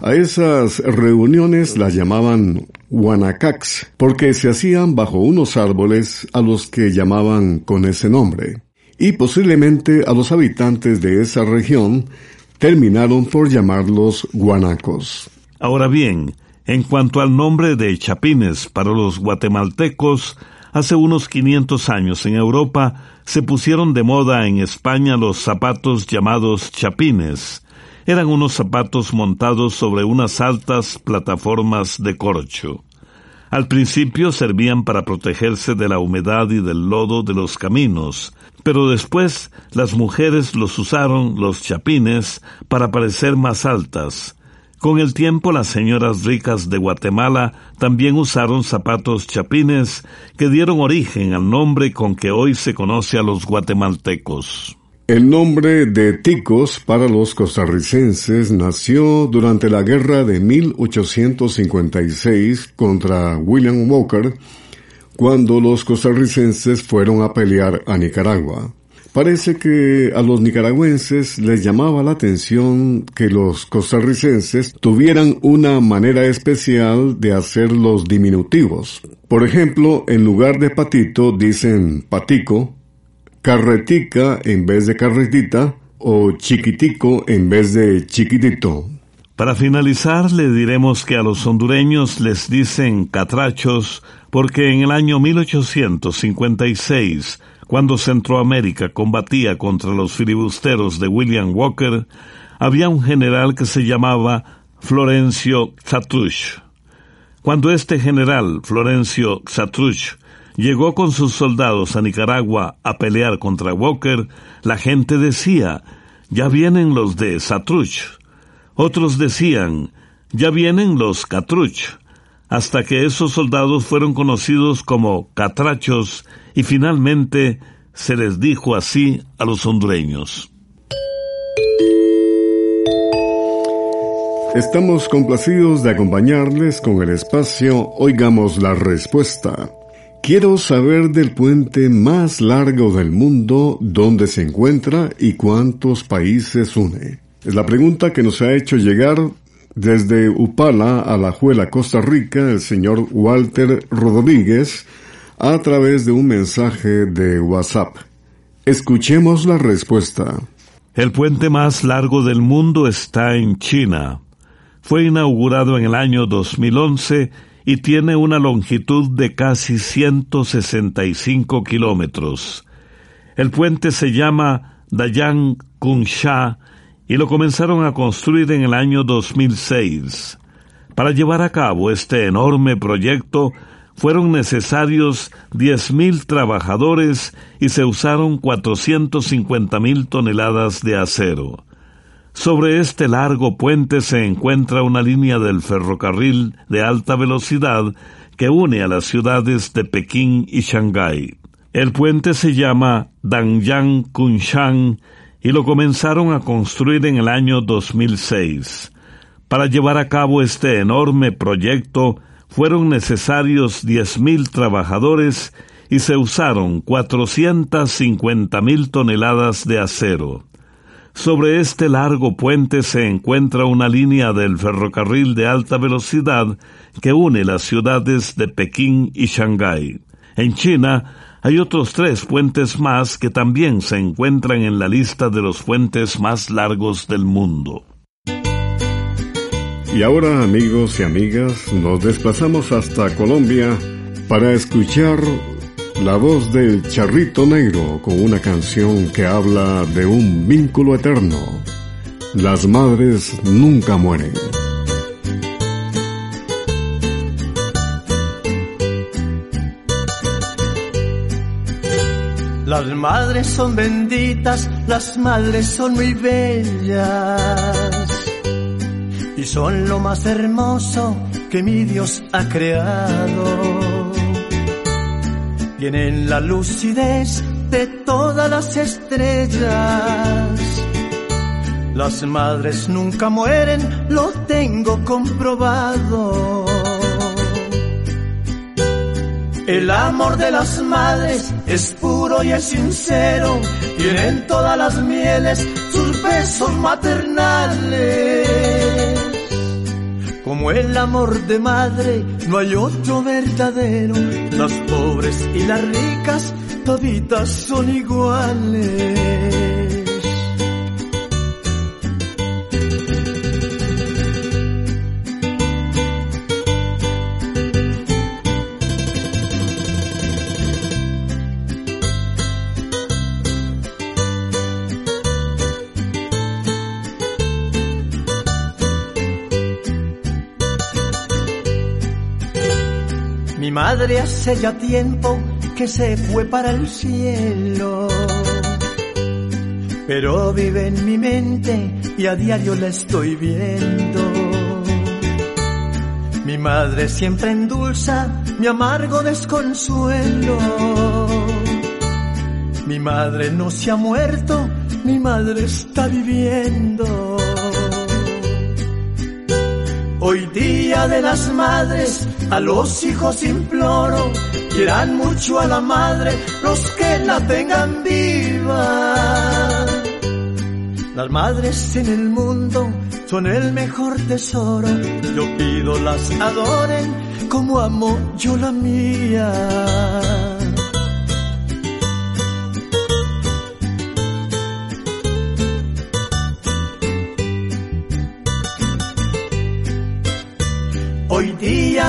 A 0.00 0.14
esas 0.14 0.78
reuniones 0.78 1.76
las 1.76 1.92
llamaban 1.92 2.66
guanacax 2.88 3.88
porque 3.98 4.32
se 4.32 4.48
hacían 4.48 4.94
bajo 4.94 5.18
unos 5.18 5.58
árboles 5.58 6.26
a 6.32 6.40
los 6.40 6.68
que 6.68 6.90
llamaban 6.90 7.58
con 7.58 7.84
ese 7.84 8.08
nombre. 8.08 8.62
Y 8.96 9.12
posiblemente 9.12 10.04
a 10.06 10.14
los 10.14 10.32
habitantes 10.32 11.02
de 11.02 11.20
esa 11.20 11.44
región 11.44 12.06
terminaron 12.58 13.24
por 13.26 13.48
llamarlos 13.48 14.26
guanacos. 14.32 15.30
Ahora 15.60 15.88
bien, 15.88 16.34
en 16.66 16.82
cuanto 16.82 17.20
al 17.20 17.36
nombre 17.36 17.76
de 17.76 17.96
chapines 17.98 18.68
para 18.68 18.90
los 18.90 19.18
guatemaltecos, 19.18 20.36
hace 20.72 20.94
unos 20.94 21.28
500 21.28 21.88
años 21.88 22.26
en 22.26 22.34
Europa 22.34 23.04
se 23.24 23.42
pusieron 23.42 23.94
de 23.94 24.02
moda 24.02 24.46
en 24.46 24.58
España 24.58 25.16
los 25.16 25.38
zapatos 25.38 26.06
llamados 26.06 26.70
chapines. 26.72 27.64
Eran 28.04 28.26
unos 28.26 28.52
zapatos 28.52 29.12
montados 29.12 29.74
sobre 29.74 30.04
unas 30.04 30.40
altas 30.40 30.98
plataformas 31.02 32.00
de 32.02 32.16
corcho. 32.16 32.84
Al 33.50 33.68
principio 33.68 34.32
servían 34.32 34.84
para 34.84 35.04
protegerse 35.04 35.74
de 35.74 35.88
la 35.88 35.98
humedad 35.98 36.50
y 36.50 36.60
del 36.60 36.88
lodo 36.88 37.22
de 37.22 37.32
los 37.32 37.56
caminos, 37.58 38.34
pero 38.62 38.88
después 38.88 39.52
las 39.72 39.94
mujeres 39.94 40.56
los 40.56 40.78
usaron, 40.78 41.36
los 41.38 41.62
chapines, 41.62 42.42
para 42.68 42.90
parecer 42.90 43.36
más 43.36 43.64
altas. 43.64 44.36
Con 44.78 44.98
el 44.98 45.14
tiempo 45.14 45.52
las 45.52 45.68
señoras 45.68 46.24
ricas 46.24 46.68
de 46.68 46.78
Guatemala 46.78 47.52
también 47.78 48.16
usaron 48.16 48.62
zapatos 48.62 49.26
chapines 49.26 50.04
que 50.36 50.48
dieron 50.48 50.80
origen 50.80 51.32
al 51.32 51.48
nombre 51.48 51.92
con 51.92 52.14
que 52.14 52.30
hoy 52.30 52.54
se 52.54 52.74
conoce 52.74 53.18
a 53.18 53.22
los 53.22 53.46
guatemaltecos. 53.46 54.76
El 55.08 55.30
nombre 55.30 55.86
de 55.86 56.14
ticos 56.14 56.80
para 56.80 57.06
los 57.06 57.36
costarricenses 57.36 58.50
nació 58.50 59.28
durante 59.28 59.70
la 59.70 59.84
guerra 59.84 60.24
de 60.24 60.40
1856 60.40 62.72
contra 62.74 63.38
William 63.38 63.88
Walker, 63.88 64.34
cuando 65.14 65.60
los 65.60 65.84
costarricenses 65.84 66.82
fueron 66.82 67.22
a 67.22 67.32
pelear 67.32 67.84
a 67.86 67.96
Nicaragua. 67.96 68.74
Parece 69.12 69.54
que 69.54 70.10
a 70.12 70.22
los 70.22 70.40
nicaragüenses 70.40 71.38
les 71.38 71.62
llamaba 71.62 72.02
la 72.02 72.10
atención 72.10 73.06
que 73.14 73.30
los 73.30 73.64
costarricenses 73.64 74.74
tuvieran 74.80 75.38
una 75.42 75.78
manera 75.78 76.26
especial 76.26 77.20
de 77.20 77.32
hacer 77.32 77.70
los 77.70 78.06
diminutivos. 78.06 79.02
Por 79.28 79.44
ejemplo, 79.44 80.04
en 80.08 80.24
lugar 80.24 80.58
de 80.58 80.70
patito 80.70 81.30
dicen 81.30 82.04
patico, 82.08 82.75
carretica 83.46 84.40
en 84.42 84.66
vez 84.66 84.86
de 84.86 84.96
carretita 84.96 85.76
o 85.98 86.32
chiquitico 86.32 87.24
en 87.28 87.48
vez 87.48 87.74
de 87.74 88.04
chiquitito. 88.04 88.90
Para 89.36 89.54
finalizar, 89.54 90.32
le 90.32 90.50
diremos 90.50 91.04
que 91.04 91.14
a 91.14 91.22
los 91.22 91.46
hondureños 91.46 92.18
les 92.18 92.50
dicen 92.50 93.06
catrachos 93.06 94.02
porque 94.30 94.72
en 94.72 94.80
el 94.80 94.90
año 94.90 95.20
1856, 95.20 97.40
cuando 97.68 97.98
Centroamérica 97.98 98.88
combatía 98.88 99.56
contra 99.56 99.92
los 99.92 100.14
filibusteros 100.14 100.98
de 100.98 101.06
William 101.06 101.54
Walker, 101.54 102.08
había 102.58 102.88
un 102.88 103.00
general 103.00 103.54
que 103.54 103.66
se 103.66 103.84
llamaba 103.84 104.64
Florencio 104.80 105.72
Xatruch. 105.84 106.60
Cuando 107.42 107.70
este 107.70 108.00
general, 108.00 108.62
Florencio 108.64 109.42
Xatruch, 109.46 110.16
llegó 110.56 110.94
con 110.94 111.12
sus 111.12 111.32
soldados 111.32 111.96
a 111.96 112.02
Nicaragua 112.02 112.76
a 112.82 112.98
pelear 112.98 113.38
contra 113.38 113.74
Walker, 113.74 114.28
la 114.62 114.78
gente 114.78 115.18
decía, 115.18 115.82
ya 116.30 116.48
vienen 116.48 116.94
los 116.94 117.16
de 117.16 117.38
Xatruch 117.38 118.16
otros 118.76 119.16
decían, 119.16 119.90
ya 120.32 120.50
vienen 120.50 120.98
los 120.98 121.24
catruch, 121.24 121.98
hasta 122.50 122.84
que 122.84 123.06
esos 123.06 123.32
soldados 123.32 123.86
fueron 123.86 124.12
conocidos 124.12 124.82
como 124.82 125.32
catrachos 125.32 126.26
y 126.54 126.62
finalmente 126.62 127.58
se 127.94 128.16
les 128.16 128.38
dijo 128.38 128.76
así 128.76 129.22
a 129.38 129.46
los 129.46 129.64
hondureños. 129.64 130.52
Estamos 134.54 135.08
complacidos 135.08 135.82
de 135.82 135.92
acompañarles 135.92 136.82
con 136.82 137.02
el 137.02 137.08
espacio 137.08 137.90
Oigamos 137.92 138.58
la 138.58 138.74
Respuesta. 138.74 139.70
Quiero 140.22 140.58
saber 140.58 141.10
del 141.10 141.30
puente 141.32 141.88
más 141.88 142.40
largo 142.40 142.92
del 142.92 143.12
mundo, 143.12 143.78
dónde 143.80 144.26
se 144.26 144.42
encuentra 144.42 145.10
y 145.18 145.34
cuántos 145.34 146.02
países 146.02 146.76
une. 146.76 147.20
Es 147.44 147.54
la 147.54 147.64
pregunta 147.64 148.12
que 148.12 148.24
nos 148.24 148.42
ha 148.42 148.52
hecho 148.52 148.76
llegar 148.76 149.16
desde 149.76 150.28
Upala 150.28 151.00
a 151.00 151.16
la 151.16 151.30
Juela, 151.30 151.70
Costa 151.70 152.00
Rica, 152.00 152.50
el 152.50 152.60
señor 152.60 153.06
Walter 153.12 153.86
Rodríguez, 153.90 154.86
a 155.38 155.58
través 155.60 156.04
de 156.06 156.12
un 156.12 156.26
mensaje 156.26 157.06
de 157.06 157.40
WhatsApp. 157.40 157.96
Escuchemos 158.64 159.46
la 159.46 159.58
respuesta. 159.58 160.40
El 160.94 161.12
puente 161.12 161.50
más 161.50 161.84
largo 161.84 162.24
del 162.24 162.40
mundo 162.40 162.88
está 162.88 163.36
en 163.36 163.58
China. 163.58 164.22
Fue 164.80 165.04
inaugurado 165.04 165.78
en 165.78 165.84
el 165.84 165.94
año 165.94 166.26
2011 166.26 167.30
y 167.66 167.78
tiene 167.78 168.14
una 168.14 168.38
longitud 168.38 169.10
de 169.10 169.34
casi 169.34 169.78
165 169.78 171.64
kilómetros. 171.64 172.64
El 173.34 173.50
puente 173.50 173.90
se 173.90 174.12
llama 174.12 174.84
Dayan 174.90 175.56
Kunsha 175.80 176.58
y 177.08 177.16
lo 177.16 177.26
comenzaron 177.26 177.84
a 177.84 177.92
construir 177.92 178.52
en 178.52 178.62
el 178.62 178.72
año 178.72 179.02
2006. 179.02 180.38
Para 180.94 181.10
llevar 181.10 181.42
a 181.42 181.50
cabo 181.50 181.90
este 181.90 182.26
enorme 182.26 182.76
proyecto 182.76 183.52
fueron 183.96 184.30
necesarios 184.30 185.32
10.000 185.50 186.24
trabajadores 186.24 187.36
y 187.58 187.70
se 187.70 187.84
usaron 187.84 188.40
450.000 188.40 190.08
toneladas 190.08 190.82
de 190.82 190.96
acero. 190.96 191.64
Sobre 192.36 192.78
este 192.80 193.08
largo 193.08 193.56
puente 193.56 194.02
se 194.02 194.26
encuentra 194.26 194.82
una 194.82 195.00
línea 195.00 195.38
del 195.38 195.62
ferrocarril 195.62 196.54
de 196.68 196.82
alta 196.82 197.16
velocidad 197.16 197.94
que 198.36 198.50
une 198.50 198.82
a 198.82 198.88
las 198.88 199.06
ciudades 199.06 199.72
de 199.72 199.86
Pekín 199.86 200.44
y 200.46 200.60
Shanghái. 200.60 201.38
El 201.72 201.92
puente 201.92 202.34
se 202.34 202.52
llama 202.54 203.08
Dangyang 203.22 204.02
Kunshan 204.12 205.00
y 205.40 205.50
lo 205.50 205.64
comenzaron 205.64 206.34
a 206.34 206.40
construir 206.40 207.06
en 207.06 207.16
el 207.16 207.28
año 207.28 207.62
2006. 207.62 208.92
Para 209.48 209.64
llevar 209.64 209.96
a 209.96 210.10
cabo 210.10 210.42
este 210.42 210.80
enorme 210.80 211.32
proyecto 211.32 212.20
fueron 212.48 212.90
necesarios 212.90 213.82
10.000 213.84 214.50
trabajadores 214.50 215.54
y 215.88 216.00
se 216.00 216.18
usaron 216.18 216.84
450.000 216.84 218.90
toneladas 218.90 219.66
de 219.66 219.80
acero. 219.80 220.44
Sobre 221.16 221.60
este 221.60 221.88
largo 221.88 222.36
puente 222.36 222.82
se 222.82 223.08
encuentra 223.08 223.64
una 223.64 223.88
línea 223.88 224.34
del 224.34 224.58
ferrocarril 224.58 225.34
de 225.34 225.46
alta 225.48 225.78
velocidad 225.78 226.58
que 227.00 227.14
une 227.14 227.42
las 227.42 227.62
ciudades 227.62 228.36
de 228.36 228.48
Pekín 228.48 229.10
y 229.14 229.26
Shanghái. 229.26 230.02
En 230.36 230.54
China 230.54 231.38
hay 231.42 231.58
otros 231.58 231.94
tres 231.94 232.26
puentes 232.26 232.78
más 232.78 233.16
que 233.16 233.30
también 233.30 233.80
se 233.80 233.96
encuentran 233.96 234.60
en 234.60 234.78
la 234.78 234.88
lista 234.88 235.30
de 235.30 235.40
los 235.40 235.62
puentes 235.62 236.20
más 236.20 236.50
largos 236.50 237.08
del 237.08 237.24
mundo. 237.24 237.84
Y 239.94 240.02
ahora, 240.02 240.42
amigos 240.42 241.00
y 241.00 241.02
amigas, 241.02 241.72
nos 241.72 242.04
desplazamos 242.04 242.72
hasta 242.72 243.16
Colombia 243.16 243.76
para 244.28 244.52
escuchar 244.52 245.18
la 246.02 246.16
voz 246.16 246.52
del 246.52 246.82
Charrito 246.88 247.46
Negro 247.46 248.00
con 248.02 248.20
una 248.20 248.38
canción 248.38 249.08
que 249.10 249.24
habla 249.26 249.84
de 249.86 250.04
un 250.04 250.46
vínculo 250.46 250.94
eterno. 250.94 251.36
Las 252.34 252.66
madres 252.66 253.32
nunca 253.44 253.96
mueren. 253.96 254.32
Las 262.66 262.86
madres 262.94 263.46
son 263.46 263.76
benditas, 263.76 264.68
las 264.86 265.16
madres 265.16 265.66
son 265.66 265.94
muy 265.94 266.14
bellas 266.14 267.40
y 269.36 269.44
son 269.44 269.88
lo 269.88 269.98
más 270.00 270.26
hermoso 270.26 271.16
que 271.48 271.62
mi 271.62 271.84
Dios 271.84 272.22
ha 272.32 272.48
creado 272.48 273.95
tienen 275.78 276.28
la 276.30 276.40
lucidez 276.40 277.42
de 277.70 277.86
todas 277.86 278.50
las 278.50 278.76
estrellas. 278.76 280.60
Las 281.94 282.22
madres 282.22 282.88
nunca 282.88 283.28
mueren, 283.28 284.06
lo 284.08 284.30
tengo 284.46 285.04
comprobado. 285.04 286.66
El 289.66 289.90
amor 289.90 290.36
de 290.36 290.50
las 290.52 290.80
madres 290.82 291.52
es 291.66 291.92
puro 292.00 292.42
y 292.44 292.52
es 292.52 292.64
sincero, 292.64 293.58
tienen 293.96 294.46
todas 294.46 294.78
las 294.78 295.02
mieles 295.02 295.66
sus 295.90 296.22
besos 296.22 296.72
maternales. 296.74 298.65
Como 300.46 300.70
el 300.70 300.96
amor 300.96 301.44
de 301.48 301.58
madre, 301.58 302.24
no 302.46 302.58
hay 302.58 302.72
otro 302.76 303.20
verdadero. 303.20 304.14
Las 304.52 304.72
pobres 304.88 305.48
y 305.52 305.66
las 305.66 305.82
ricas, 305.82 306.54
toditas 306.84 307.48
son 307.48 307.90
iguales. 307.90 309.35
Hace 334.14 334.56
ya 334.56 334.72
tiempo 334.78 335.38
que 335.76 335.88
se 335.88 336.16
fue 336.16 336.44
para 336.44 336.70
el 336.70 336.88
cielo. 336.88 338.06
Pero 340.06 340.52
vive 340.52 340.86
en 340.86 341.04
mi 341.04 341.18
mente 341.18 342.00
y 342.16 342.26
a 342.26 342.36
diario 342.36 342.76
la 342.76 342.86
estoy 342.86 343.34
viendo. 343.34 344.20
Mi 346.44 346.56
madre 346.56 347.08
siempre 347.08 347.50
endulza 347.50 348.44
mi 348.60 348.68
amargo 348.68 349.22
desconsuelo. 349.22 350.56
Mi 352.86 353.00
madre 353.00 353.50
no 353.50 353.70
se 353.70 353.90
ha 353.90 353.96
muerto, 353.96 354.68
mi 355.04 355.18
madre 355.18 355.64
está 355.64 356.06
viviendo. 356.06 357.35
Hoy 360.28 360.44
día 360.46 361.06
de 361.06 361.22
las 361.22 361.52
madres 361.52 362.26
a 362.50 362.58
los 362.58 363.04
hijos 363.04 363.44
imploro, 363.44 364.32
quieran 364.74 365.16
mucho 365.18 365.60
a 365.60 365.68
la 365.68 365.80
madre 365.80 366.32
los 366.64 366.80
que 366.98 367.18
la 367.20 367.38
tengan 367.46 368.02
viva. 368.02 369.86
Las 371.14 371.30
madres 371.30 371.94
en 371.94 372.06
el 372.08 372.28
mundo 372.28 372.92
son 373.26 373.46
el 373.46 373.72
mejor 373.72 374.16
tesoro, 374.26 374.88
yo 375.36 375.56
pido 375.58 375.96
las 376.00 376.28
adoren 376.40 377.48
como 377.48 377.78
amo 377.78 378.18
yo 378.36 378.56
la 378.56 378.72
mía. 378.72 380.55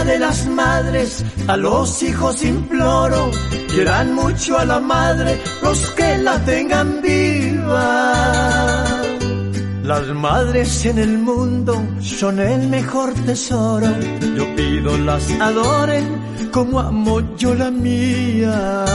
De 0.07 0.19
las 0.19 0.47
madres, 0.47 1.23
a 1.47 1.57
los 1.57 2.01
hijos 2.01 2.43
imploro, 2.43 3.29
quieran 3.67 4.15
mucho 4.15 4.57
a 4.57 4.65
la 4.65 4.79
madre, 4.79 5.37
los 5.61 5.91
que 5.91 6.17
la 6.19 6.43
tengan 6.45 7.01
viva. 7.01 8.85
Las 9.83 10.07
madres 10.07 10.85
en 10.85 10.97
el 10.99 11.17
mundo 11.17 11.73
son 11.99 12.39
el 12.39 12.67
mejor 12.69 13.13
tesoro, 13.25 13.87
yo 14.35 14.55
pido 14.55 14.97
las 14.97 15.29
adoren 15.41 16.05
como 16.51 16.79
amo 16.79 17.35
yo 17.35 17.53
la 17.53 17.69
mía. 17.69 18.85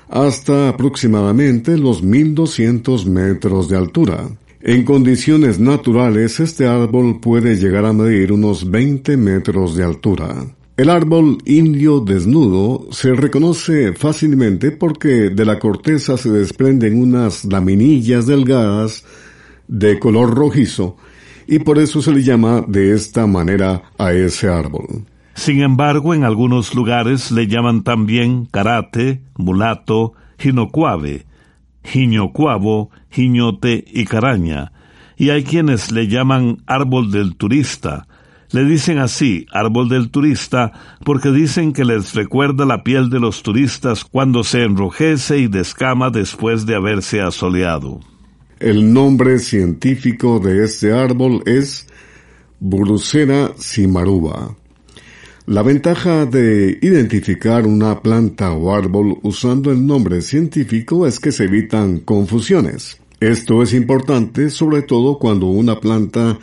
hasta 0.08 0.70
aproximadamente 0.70 1.76
los 1.76 2.02
1200 2.02 3.04
metros 3.06 3.68
de 3.68 3.76
altura. 3.76 4.24
En 4.62 4.84
condiciones 4.84 5.60
naturales 5.60 6.40
este 6.40 6.66
árbol 6.66 7.20
puede 7.20 7.56
llegar 7.56 7.84
a 7.84 7.92
medir 7.92 8.32
unos 8.32 8.70
20 8.70 9.16
metros 9.16 9.76
de 9.76 9.84
altura. 9.84 10.34
El 10.78 10.90
árbol 10.90 11.38
indio 11.44 11.98
desnudo 11.98 12.86
se 12.92 13.12
reconoce 13.12 13.94
fácilmente 13.94 14.70
porque 14.70 15.28
de 15.28 15.44
la 15.44 15.58
corteza 15.58 16.16
se 16.16 16.30
desprenden 16.30 17.02
unas 17.02 17.44
laminillas 17.44 18.26
delgadas 18.28 19.04
de 19.66 19.98
color 19.98 20.36
rojizo 20.36 20.96
y 21.48 21.58
por 21.58 21.80
eso 21.80 22.00
se 22.00 22.12
le 22.12 22.22
llama 22.22 22.64
de 22.68 22.94
esta 22.94 23.26
manera 23.26 23.90
a 23.98 24.12
ese 24.12 24.48
árbol. 24.48 25.04
Sin 25.34 25.62
embargo, 25.62 26.14
en 26.14 26.22
algunos 26.22 26.72
lugares 26.76 27.32
le 27.32 27.48
llaman 27.48 27.82
también 27.82 28.46
karate, 28.46 29.20
mulato, 29.36 30.12
jinocuave, 30.38 31.26
jiñocuavo, 31.82 32.90
jiñote 33.10 33.84
y 33.84 34.04
caraña, 34.04 34.70
y 35.16 35.30
hay 35.30 35.42
quienes 35.42 35.90
le 35.90 36.06
llaman 36.06 36.58
árbol 36.68 37.10
del 37.10 37.34
turista, 37.34 38.06
le 38.50 38.64
dicen 38.64 38.98
así, 38.98 39.46
árbol 39.52 39.88
del 39.88 40.10
turista, 40.10 40.72
porque 41.04 41.30
dicen 41.30 41.72
que 41.72 41.84
les 41.84 42.14
recuerda 42.14 42.64
la 42.64 42.82
piel 42.82 43.10
de 43.10 43.20
los 43.20 43.42
turistas 43.42 44.04
cuando 44.04 44.44
se 44.44 44.64
enrojece 44.64 45.38
y 45.38 45.48
descama 45.48 46.10
después 46.10 46.64
de 46.66 46.74
haberse 46.74 47.20
asoleado. 47.20 48.00
El 48.58 48.92
nombre 48.92 49.38
científico 49.38 50.40
de 50.40 50.64
este 50.64 50.92
árbol 50.92 51.42
es 51.46 51.86
Burucera 52.60 53.52
simaruba. 53.56 54.56
La 55.46 55.62
ventaja 55.62 56.26
de 56.26 56.78
identificar 56.82 57.66
una 57.66 58.02
planta 58.02 58.52
o 58.52 58.74
árbol 58.74 59.18
usando 59.22 59.70
el 59.70 59.86
nombre 59.86 60.20
científico 60.20 61.06
es 61.06 61.20
que 61.20 61.32
se 61.32 61.44
evitan 61.44 62.00
confusiones. 62.00 62.98
Esto 63.20 63.62
es 63.62 63.72
importante 63.72 64.50
sobre 64.50 64.82
todo 64.82 65.18
cuando 65.18 65.46
una 65.46 65.80
planta 65.80 66.38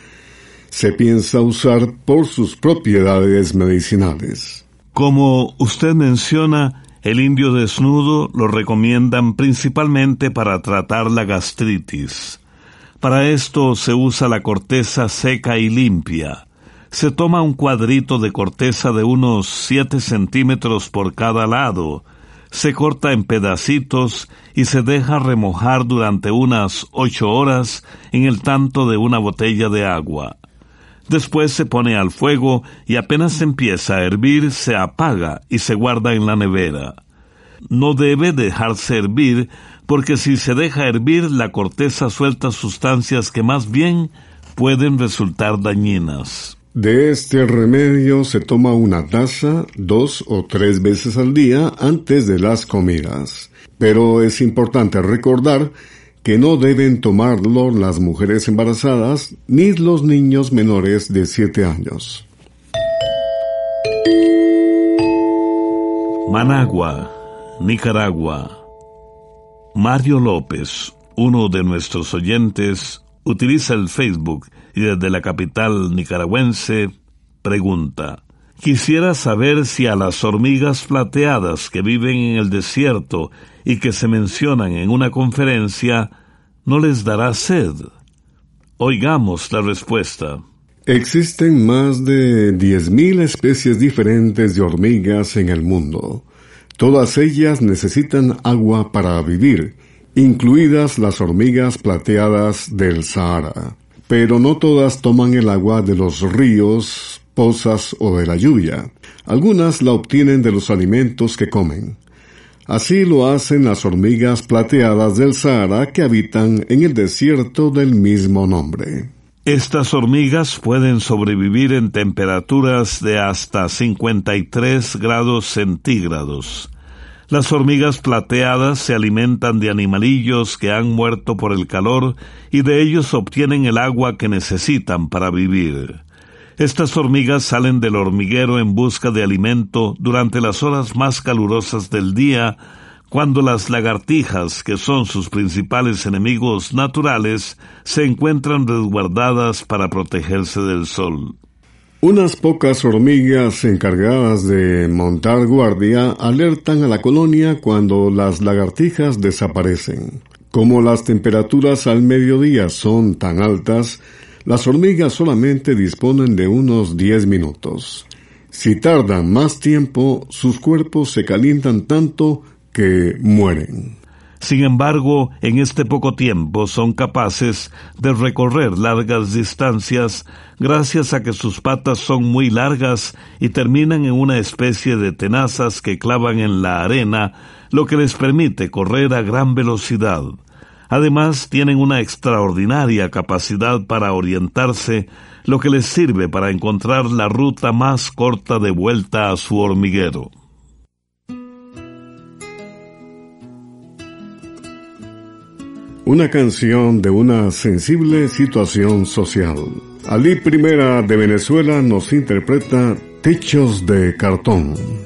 se 0.76 0.92
piensa 0.92 1.40
usar 1.40 1.94
por 2.04 2.26
sus 2.26 2.54
propiedades 2.54 3.54
medicinales. 3.54 4.66
Como 4.92 5.54
usted 5.56 5.94
menciona, 5.94 6.82
el 7.00 7.18
indio 7.20 7.54
desnudo 7.54 8.28
lo 8.34 8.46
recomiendan 8.46 9.36
principalmente 9.36 10.30
para 10.30 10.60
tratar 10.60 11.10
la 11.10 11.24
gastritis. 11.24 12.40
Para 13.00 13.26
esto 13.26 13.74
se 13.74 13.94
usa 13.94 14.28
la 14.28 14.42
corteza 14.42 15.08
seca 15.08 15.56
y 15.56 15.70
limpia. 15.70 16.46
Se 16.90 17.10
toma 17.10 17.40
un 17.40 17.54
cuadrito 17.54 18.18
de 18.18 18.30
corteza 18.30 18.92
de 18.92 19.02
unos 19.02 19.48
7 19.48 19.98
centímetros 19.98 20.90
por 20.90 21.14
cada 21.14 21.46
lado, 21.46 22.04
se 22.50 22.74
corta 22.74 23.12
en 23.12 23.24
pedacitos 23.24 24.28
y 24.54 24.66
se 24.66 24.82
deja 24.82 25.20
remojar 25.20 25.86
durante 25.86 26.30
unas 26.30 26.86
ocho 26.90 27.30
horas 27.30 27.82
en 28.12 28.24
el 28.24 28.42
tanto 28.42 28.86
de 28.90 28.98
una 28.98 29.16
botella 29.16 29.70
de 29.70 29.86
agua. 29.86 30.36
Después 31.08 31.52
se 31.52 31.66
pone 31.66 31.96
al 31.96 32.10
fuego 32.10 32.62
y 32.86 32.96
apenas 32.96 33.40
empieza 33.40 33.96
a 33.96 34.04
hervir 34.04 34.50
se 34.50 34.74
apaga 34.74 35.40
y 35.48 35.60
se 35.60 35.74
guarda 35.74 36.14
en 36.14 36.26
la 36.26 36.36
nevera. 36.36 36.94
No 37.68 37.94
debe 37.94 38.32
dejarse 38.32 38.98
hervir 38.98 39.48
porque 39.86 40.16
si 40.16 40.36
se 40.36 40.54
deja 40.54 40.88
hervir 40.88 41.30
la 41.30 41.52
corteza 41.52 42.10
suelta 42.10 42.50
sustancias 42.50 43.30
que 43.30 43.42
más 43.42 43.70
bien 43.70 44.10
pueden 44.56 44.98
resultar 44.98 45.60
dañinas. 45.60 46.58
De 46.74 47.10
este 47.10 47.46
remedio 47.46 48.24
se 48.24 48.40
toma 48.40 48.74
una 48.74 49.06
taza 49.06 49.64
dos 49.76 50.22
o 50.26 50.44
tres 50.44 50.82
veces 50.82 51.16
al 51.16 51.32
día 51.32 51.72
antes 51.78 52.26
de 52.26 52.38
las 52.38 52.66
comidas. 52.66 53.50
Pero 53.78 54.22
es 54.22 54.40
importante 54.40 55.00
recordar 55.00 55.70
que 56.26 56.38
no 56.38 56.56
deben 56.56 57.00
tomarlo 57.00 57.70
las 57.70 58.00
mujeres 58.00 58.48
embarazadas 58.48 59.36
ni 59.46 59.74
los 59.74 60.02
niños 60.02 60.50
menores 60.50 61.12
de 61.12 61.24
7 61.24 61.64
años. 61.64 62.26
Managua, 66.28 67.08
Nicaragua. 67.60 68.58
Mario 69.76 70.18
López, 70.18 70.92
uno 71.14 71.48
de 71.48 71.62
nuestros 71.62 72.12
oyentes, 72.12 73.04
utiliza 73.22 73.74
el 73.74 73.88
Facebook 73.88 74.48
y 74.74 74.80
desde 74.80 75.10
la 75.10 75.20
capital 75.22 75.94
nicaragüense 75.94 76.90
pregunta, 77.40 78.24
Quisiera 78.60 79.14
saber 79.14 79.66
si 79.66 79.86
a 79.86 79.96
las 79.96 80.24
hormigas 80.24 80.84
plateadas 80.84 81.70
que 81.70 81.82
viven 81.82 82.16
en 82.16 82.36
el 82.38 82.50
desierto 82.50 83.30
y 83.64 83.78
que 83.78 83.92
se 83.92 84.08
mencionan 84.08 84.72
en 84.72 84.90
una 84.90 85.10
conferencia 85.10 86.10
no 86.64 86.78
les 86.78 87.04
dará 87.04 87.32
sed. 87.34 87.74
Oigamos 88.78 89.52
la 89.52 89.60
respuesta. 89.62 90.42
Existen 90.86 91.66
más 91.66 92.04
de 92.04 92.56
10.000 92.56 93.22
especies 93.22 93.78
diferentes 93.78 94.54
de 94.54 94.62
hormigas 94.62 95.36
en 95.36 95.48
el 95.48 95.62
mundo. 95.62 96.24
Todas 96.76 97.18
ellas 97.18 97.62
necesitan 97.62 98.36
agua 98.44 98.92
para 98.92 99.20
vivir, 99.22 99.76
incluidas 100.14 100.98
las 100.98 101.20
hormigas 101.20 101.78
plateadas 101.78 102.76
del 102.76 103.02
Sahara. 103.02 103.76
Pero 104.08 104.38
no 104.38 104.58
todas 104.58 105.02
toman 105.02 105.34
el 105.34 105.48
agua 105.48 105.82
de 105.82 105.96
los 105.96 106.20
ríos, 106.20 107.20
o 107.36 108.16
de 108.16 108.26
la 108.26 108.36
lluvia. 108.36 108.90
Algunas 109.26 109.82
la 109.82 109.92
obtienen 109.92 110.42
de 110.42 110.52
los 110.52 110.70
alimentos 110.70 111.36
que 111.36 111.50
comen. 111.50 111.96
Así 112.66 113.04
lo 113.04 113.28
hacen 113.28 113.64
las 113.64 113.84
hormigas 113.84 114.42
plateadas 114.42 115.16
del 115.18 115.34
Sahara 115.34 115.92
que 115.92 116.02
habitan 116.02 116.64
en 116.68 116.82
el 116.82 116.94
desierto 116.94 117.70
del 117.70 117.94
mismo 117.94 118.46
nombre. 118.46 119.10
Estas 119.44 119.94
hormigas 119.94 120.58
pueden 120.58 120.98
sobrevivir 121.00 121.72
en 121.72 121.92
temperaturas 121.92 123.00
de 123.00 123.18
hasta 123.18 123.68
53 123.68 124.96
grados 124.96 125.46
centígrados. 125.46 126.70
Las 127.28 127.52
hormigas 127.52 127.98
plateadas 127.98 128.78
se 128.78 128.94
alimentan 128.94 129.60
de 129.60 129.70
animalillos 129.70 130.56
que 130.56 130.72
han 130.72 130.88
muerto 130.88 131.36
por 131.36 131.52
el 131.52 131.66
calor 131.66 132.16
y 132.50 132.62
de 132.62 132.82
ellos 132.82 133.14
obtienen 133.14 133.66
el 133.66 133.78
agua 133.78 134.16
que 134.16 134.28
necesitan 134.28 135.08
para 135.08 135.30
vivir. 135.30 136.05
Estas 136.58 136.96
hormigas 136.96 137.42
salen 137.44 137.80
del 137.80 137.96
hormiguero 137.96 138.58
en 138.58 138.74
busca 138.74 139.10
de 139.10 139.22
alimento 139.22 139.94
durante 139.98 140.40
las 140.40 140.62
horas 140.62 140.96
más 140.96 141.20
calurosas 141.20 141.90
del 141.90 142.14
día, 142.14 142.56
cuando 143.10 143.42
las 143.42 143.68
lagartijas, 143.68 144.64
que 144.64 144.78
son 144.78 145.04
sus 145.04 145.28
principales 145.28 146.06
enemigos 146.06 146.72
naturales, 146.72 147.58
se 147.84 148.04
encuentran 148.04 148.66
resguardadas 148.66 149.64
para 149.64 149.90
protegerse 149.90 150.62
del 150.62 150.86
sol. 150.86 151.36
Unas 152.00 152.36
pocas 152.36 152.86
hormigas 152.86 153.62
encargadas 153.64 154.46
de 154.46 154.88
montar 154.88 155.46
guardia 155.46 156.12
alertan 156.12 156.82
a 156.82 156.88
la 156.88 157.02
colonia 157.02 157.60
cuando 157.60 158.08
las 158.08 158.40
lagartijas 158.40 159.20
desaparecen. 159.20 160.22
Como 160.50 160.80
las 160.80 161.04
temperaturas 161.04 161.86
al 161.86 162.00
mediodía 162.00 162.70
son 162.70 163.16
tan 163.16 163.42
altas, 163.42 164.00
las 164.46 164.66
hormigas 164.68 165.12
solamente 165.12 165.74
disponen 165.74 166.36
de 166.36 166.46
unos 166.46 166.96
10 166.96 167.26
minutos. 167.26 168.06
Si 168.48 168.80
tardan 168.80 169.32
más 169.32 169.58
tiempo, 169.58 170.26
sus 170.30 170.60
cuerpos 170.60 171.10
se 171.10 171.24
calientan 171.24 171.82
tanto 171.82 172.42
que 172.72 173.16
mueren. 173.20 173.96
Sin 174.38 174.62
embargo, 174.62 175.30
en 175.42 175.58
este 175.58 175.84
poco 175.84 176.14
tiempo 176.14 176.68
son 176.68 176.92
capaces 176.92 177.72
de 177.98 178.12
recorrer 178.12 178.78
largas 178.78 179.32
distancias 179.32 180.24
gracias 180.60 181.12
a 181.12 181.24
que 181.24 181.32
sus 181.32 181.60
patas 181.60 181.98
son 181.98 182.22
muy 182.22 182.48
largas 182.48 183.16
y 183.40 183.48
terminan 183.48 184.04
en 184.04 184.12
una 184.12 184.38
especie 184.38 184.96
de 184.96 185.10
tenazas 185.10 185.82
que 185.82 185.98
clavan 185.98 186.38
en 186.38 186.62
la 186.62 186.84
arena, 186.84 187.32
lo 187.72 187.86
que 187.86 187.96
les 187.96 188.14
permite 188.14 188.70
correr 188.70 189.12
a 189.12 189.22
gran 189.22 189.56
velocidad. 189.56 190.22
Además, 190.88 191.48
tienen 191.50 191.78
una 191.78 192.00
extraordinaria 192.00 193.10
capacidad 193.10 193.86
para 193.86 194.12
orientarse, 194.12 195.08
lo 195.44 195.58
que 195.58 195.70
les 195.70 195.86
sirve 195.86 196.28
para 196.28 196.50
encontrar 196.50 197.06
la 197.06 197.28
ruta 197.28 197.72
más 197.72 198.10
corta 198.10 198.58
de 198.58 198.70
vuelta 198.70 199.30
a 199.30 199.36
su 199.36 199.58
hormiguero. 199.58 200.30
Una 206.04 206.30
canción 206.30 207.02
de 207.02 207.10
una 207.10 207.50
sensible 207.50 208.28
situación 208.28 209.06
social. 209.06 209.56
Ali 210.08 210.36
Primera 210.36 211.02
de 211.02 211.16
Venezuela 211.16 211.82
nos 211.82 212.12
interpreta 212.12 212.96
Techos 213.22 213.84
de 213.84 214.16
Cartón. 214.16 215.05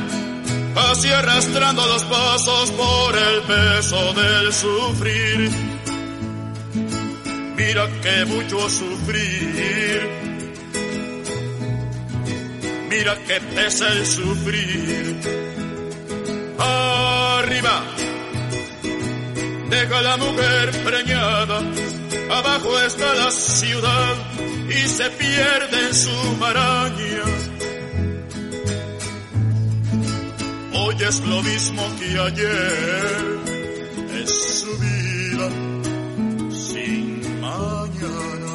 así 0.75 1.11
arrastrando 1.11 1.85
los 1.85 2.03
pasos 2.05 2.71
por 2.71 3.17
el 3.17 3.41
peso 3.43 4.13
del 4.13 4.53
sufrir. 4.53 5.51
Mira 7.55 7.87
que 8.01 8.25
mucho 8.25 8.69
sufrir. 8.69 10.09
Mira 12.89 13.15
que 13.27 13.39
pesa 13.55 13.87
el 13.87 14.05
sufrir. 14.05 15.15
Arriba, 16.59 17.83
deja 19.69 20.01
la 20.01 20.17
mujer 20.17 20.83
preñada, 20.83 21.59
abajo 22.29 22.79
está 22.81 23.13
la 23.15 23.31
ciudad 23.31 24.15
y 24.69 24.87
se 24.87 25.09
pierde 25.11 25.87
en 25.87 25.95
su 25.95 26.37
maraña. 26.37 27.50
Hoy 30.91 31.03
es 31.07 31.21
lo 31.21 31.41
mismo 31.41 31.83
que 31.97 32.19
ayer, 32.19 33.39
es 34.21 34.59
su 34.59 34.71
vida 34.77 35.47
sin 36.51 37.39
mañana. 37.39 38.53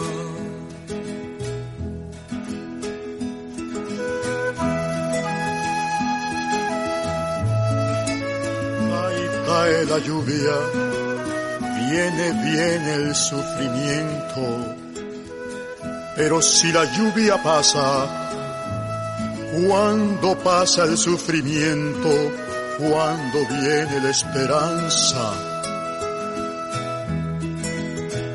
Ahí 9.01 9.25
cae 9.46 9.87
la 9.87 9.99
lluvia, 10.01 10.57
viene, 11.88 12.33
viene 12.44 12.94
el 12.96 13.14
sufrimiento 13.14 14.77
pero 16.16 16.40
si 16.40 16.72
la 16.72 16.85
lluvia 16.96 17.42
pasa, 17.42 18.26
cuando 19.64 20.37
pasa 20.38 20.85
el 20.85 20.99
sufrimiento, 20.99 22.11
cuando 22.79 23.38
viene 23.49 24.01
la 24.03 24.11
esperanza. 24.11 25.33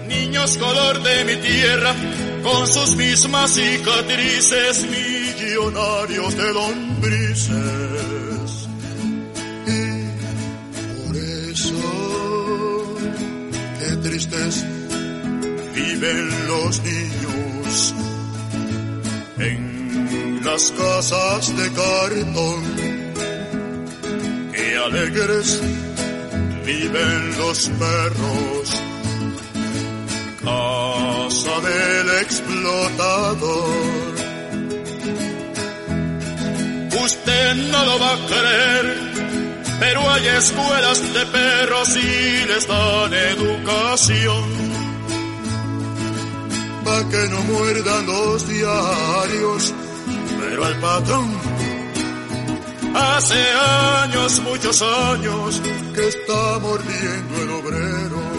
Niños 0.07 0.57
color 0.57 1.03
de 1.03 1.25
mi 1.25 1.35
tierra, 1.35 1.93
con 2.41 2.67
sus 2.67 2.95
mismas 2.95 3.51
cicatrices, 3.51 4.85
millonarios 4.89 6.35
de 6.37 6.53
lombrices. 6.53 7.51
Y 9.67 10.07
por 11.05 11.17
eso, 11.51 12.95
qué 13.79 13.95
tristes 14.09 14.65
viven 15.75 16.47
los 16.47 16.81
niños 16.81 17.00
las 20.51 20.71
casas 20.71 21.55
de 21.55 21.67
cartón. 21.71 22.59
Qué 24.53 24.77
alegres 24.85 25.61
viven 26.65 27.37
los 27.37 27.69
perros, 27.83 28.65
casa 30.43 31.55
del 31.69 32.07
explotador. 32.23 34.13
Usted 37.05 37.55
no 37.71 37.85
lo 37.85 37.99
va 37.99 38.13
a 38.13 38.19
creer, 38.31 38.85
pero 39.79 39.99
hay 40.11 40.27
escuelas 40.27 40.99
de 41.13 41.25
perros 41.27 41.89
y 41.95 42.45
les 42.49 42.67
dan 42.67 43.13
educación 43.13 44.61
pa' 46.83 47.09
que 47.09 47.27
no 47.29 47.41
muerdan 47.53 48.05
los 48.05 48.47
diarios, 48.47 49.73
pero 50.51 50.65
al 50.65 50.75
patrón 50.81 51.29
hace 52.93 53.41
años, 54.03 54.41
muchos 54.41 54.81
años, 54.81 55.61
que 55.95 56.07
está 56.09 56.59
mordiendo 56.59 57.41
el 57.41 57.49
obrero. 57.51 58.30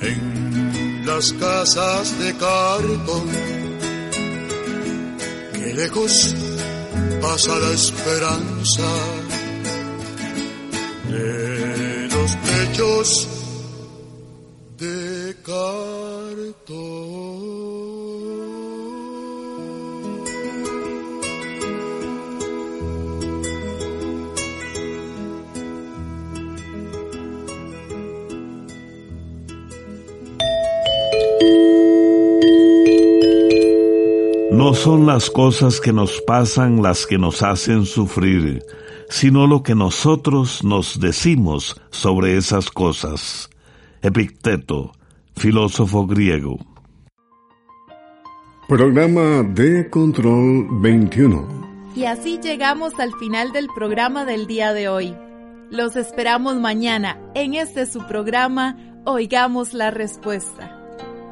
En 0.00 1.06
las 1.06 1.32
casas 1.32 2.18
de 2.18 2.36
cartón. 2.36 3.28
Que 5.54 5.74
lejos 5.74 6.34
pasa 7.20 7.58
la 7.58 7.72
esperanza 7.72 8.82
de 11.08 12.08
los 12.12 12.42
techos 12.42 13.28
de 14.78 15.36
cartón. 15.44 17.51
Son 34.82 35.06
las 35.06 35.30
cosas 35.30 35.80
que 35.80 35.92
nos 35.92 36.20
pasan 36.22 36.82
las 36.82 37.06
que 37.06 37.16
nos 37.16 37.44
hacen 37.44 37.86
sufrir, 37.86 38.64
sino 39.08 39.46
lo 39.46 39.62
que 39.62 39.76
nosotros 39.76 40.64
nos 40.64 40.98
decimos 40.98 41.80
sobre 41.92 42.36
esas 42.36 42.68
cosas. 42.68 43.48
Epicteto, 44.02 44.90
filósofo 45.36 46.04
griego. 46.08 46.58
Programa 48.66 49.44
de 49.44 49.88
Control 49.88 50.66
21. 50.80 51.92
Y 51.94 52.06
así 52.06 52.40
llegamos 52.42 52.98
al 52.98 53.12
final 53.20 53.52
del 53.52 53.68
programa 53.76 54.24
del 54.24 54.48
día 54.48 54.72
de 54.72 54.88
hoy. 54.88 55.14
Los 55.70 55.94
esperamos 55.94 56.56
mañana 56.56 57.20
en 57.36 57.54
este 57.54 57.86
su 57.86 58.04
programa 58.08 58.76
Oigamos 59.04 59.74
la 59.74 59.92
Respuesta. 59.92 60.71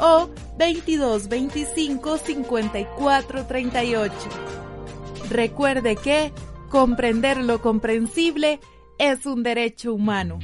o 0.00 0.28
2225 0.58 2.18
5438. 2.18 4.14
Recuerde 5.30 5.96
que 5.96 6.32
comprender 6.70 7.38
lo 7.38 7.60
comprensible 7.60 8.60
es 8.98 9.26
un 9.26 9.42
derecho 9.42 9.94
humano. 9.94 10.38